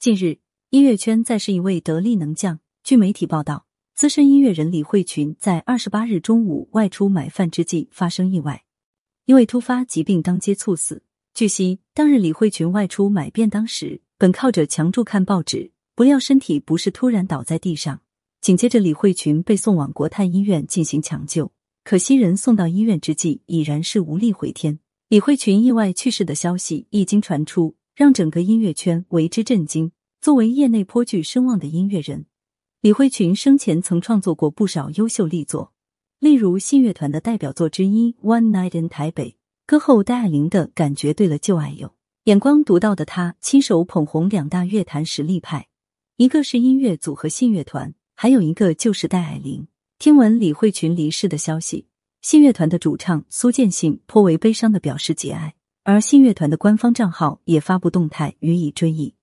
[0.00, 0.38] 近日，
[0.70, 2.60] 音乐圈再是一位得力能将。
[2.84, 3.66] 据媒体报道，
[3.96, 8.62] 资深音乐人李慧群在二十八日中午外出买饭之际发生意外，
[9.24, 11.02] 因为突发疾病当街猝死。
[11.34, 18.00] 据悉，当日李慧群外出买便当时，本靠着墙柱看报纸，不料身体不适，突然倒在地上。
[18.40, 21.50] 紧接着，李慧群被送往国泰医院进行抢救，
[21.82, 24.78] 可惜人送到医院之际已然是无力回天。
[25.08, 27.74] 李慧群意外去世的消息一经传出。
[27.98, 29.90] 让整个音乐圈为之震惊。
[30.20, 32.26] 作为业内颇具声望的音乐人，
[32.80, 35.72] 李慧群生前曾创作过不少优秀力作，
[36.20, 39.30] 例如信乐团的代表作之一《One Night in 台北》，
[39.66, 41.88] 歌后戴爱玲的《感觉对了就爱有》。
[42.26, 45.66] 眼光独到的他，亲手捧红两大乐坛实力派，
[46.18, 49.66] 一个是音乐组合信乐团，还有一个就是戴爱玲。
[49.98, 51.88] 听闻李慧群离世的消息，
[52.22, 55.56] 信乐团的主唱苏建信颇为悲伤的表示节哀。
[55.90, 59.14] 而信乐团的官方账号也发布动态予以追忆，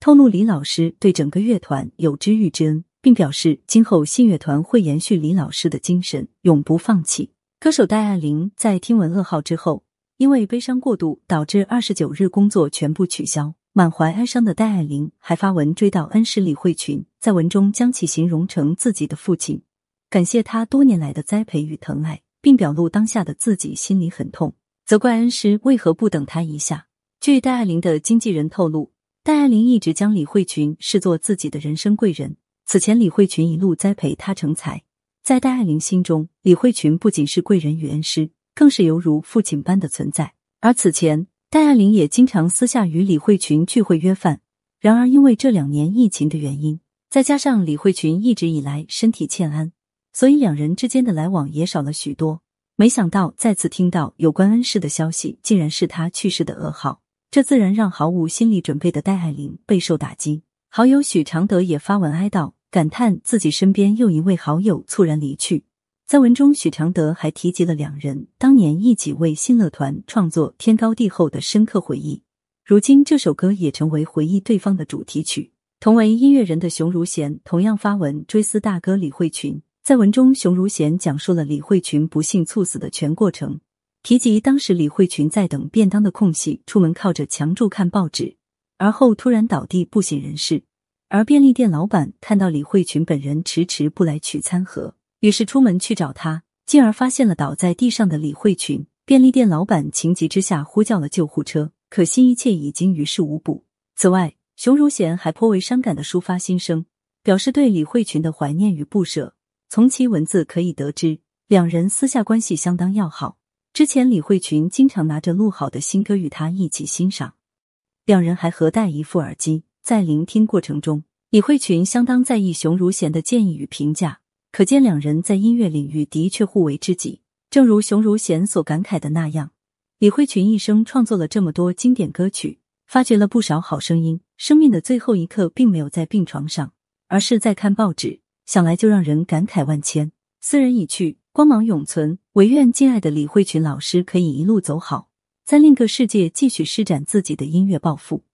[0.00, 7.32] 透露李老师对整个乐团有知遇之恩，并表示今后信乐团会延续李老师的精神，永不放弃。
[7.60, 9.84] 歌手戴爱玲在听闻噩耗之后，
[10.16, 13.52] 因为悲伤过度，导致二十九日工作全部取消。
[13.74, 19.60] 满怀哀伤的戴爱玲还发文追悼恩师李慧群，在文中将其形容成自己的父亲，
[20.08, 24.54] 感谢他多年来的栽培与疼爱，并表露当下的自己心里很痛。
[24.86, 26.88] 责怪恩师为何不等他一下？
[27.18, 32.36] 据戴爱玲的经纪人透露，戴爱玲一直将李慧群视作自己的人生贵人。
[32.66, 34.82] 此前，李慧群一路栽培他成才，
[35.22, 40.34] 在戴爱玲心中，李慧群不仅是贵人与恩师，更是犹如父亲般的存在。
[40.60, 44.42] 而此前，戴爱玲也经常私下与李慧群聚会约饭。
[44.80, 49.72] 然而，因为这两年疫情的原因，再加上李慧群一直以来身体欠安，
[50.12, 52.42] 所以两人之间的来往也少了许多。
[52.76, 57.00] 没想到再次听到有关恩师的消息，竟然是他去世的噩耗，
[57.30, 60.42] 这自然让毫无心理准备的戴爱玲备受打击。
[60.70, 65.62] 好友许常德也发文哀悼，感叹自己身边又一位好友猝然离去。
[66.04, 72.22] 在文中，许常德还提及了两人当年一起为新乐团创作《天高地厚》的深刻回忆。
[72.64, 75.52] 如今，这首歌也成为回忆对方的主题曲。
[75.78, 79.62] 同为音乐人的熊如贤同样发文追思大哥李慧群。
[79.84, 83.60] 在文中，熊如贤讲述了李慧群不幸猝死的全过程，
[84.02, 88.38] 提及当时李慧群在等便当的空隙出门靠着墙柱看报纸，
[88.78, 90.62] 而后突然倒地不省人事。
[91.10, 98.86] 而便利店老板看到李慧群本人迟迟不来取餐盒，于是出门去找他，进而发现了倒在地上的李慧群。
[99.04, 103.64] 便利店老板情急之下呼叫了救护车，可惜一切已经于事无补。
[103.96, 106.86] 此外，熊如贤还颇为伤感的抒发心声，
[107.22, 109.33] 表示对李慧群的怀念与不舍。
[109.68, 113.38] 从其文字可以得知，两人私下关系相当要好。
[113.72, 117.34] 之前李慧群经常拿着录好的新歌与他一起欣赏，
[118.04, 124.20] 两人还合戴一副耳机，在聆听过程中，李慧群相当在意熊如贤的建议与评价，
[124.52, 127.22] 可见两人在音乐领域的确互为知己。
[127.50, 129.50] 正如熊如贤所感慨的那样，
[129.98, 136.72] 李慧群一生创作了这么多经典歌曲，发掘了不少好声音，生命的最后一刻并没有在病床上，
[137.08, 138.20] 而是在看报纸。
[138.44, 140.12] 想来就让人感慨万千。
[140.40, 142.18] 斯人已去，光芒永存。
[142.34, 145.08] 唯愿敬爱的李慧群老师可以一路走好，
[145.44, 148.24] 在另一个世界继续施展自己的音乐抱负。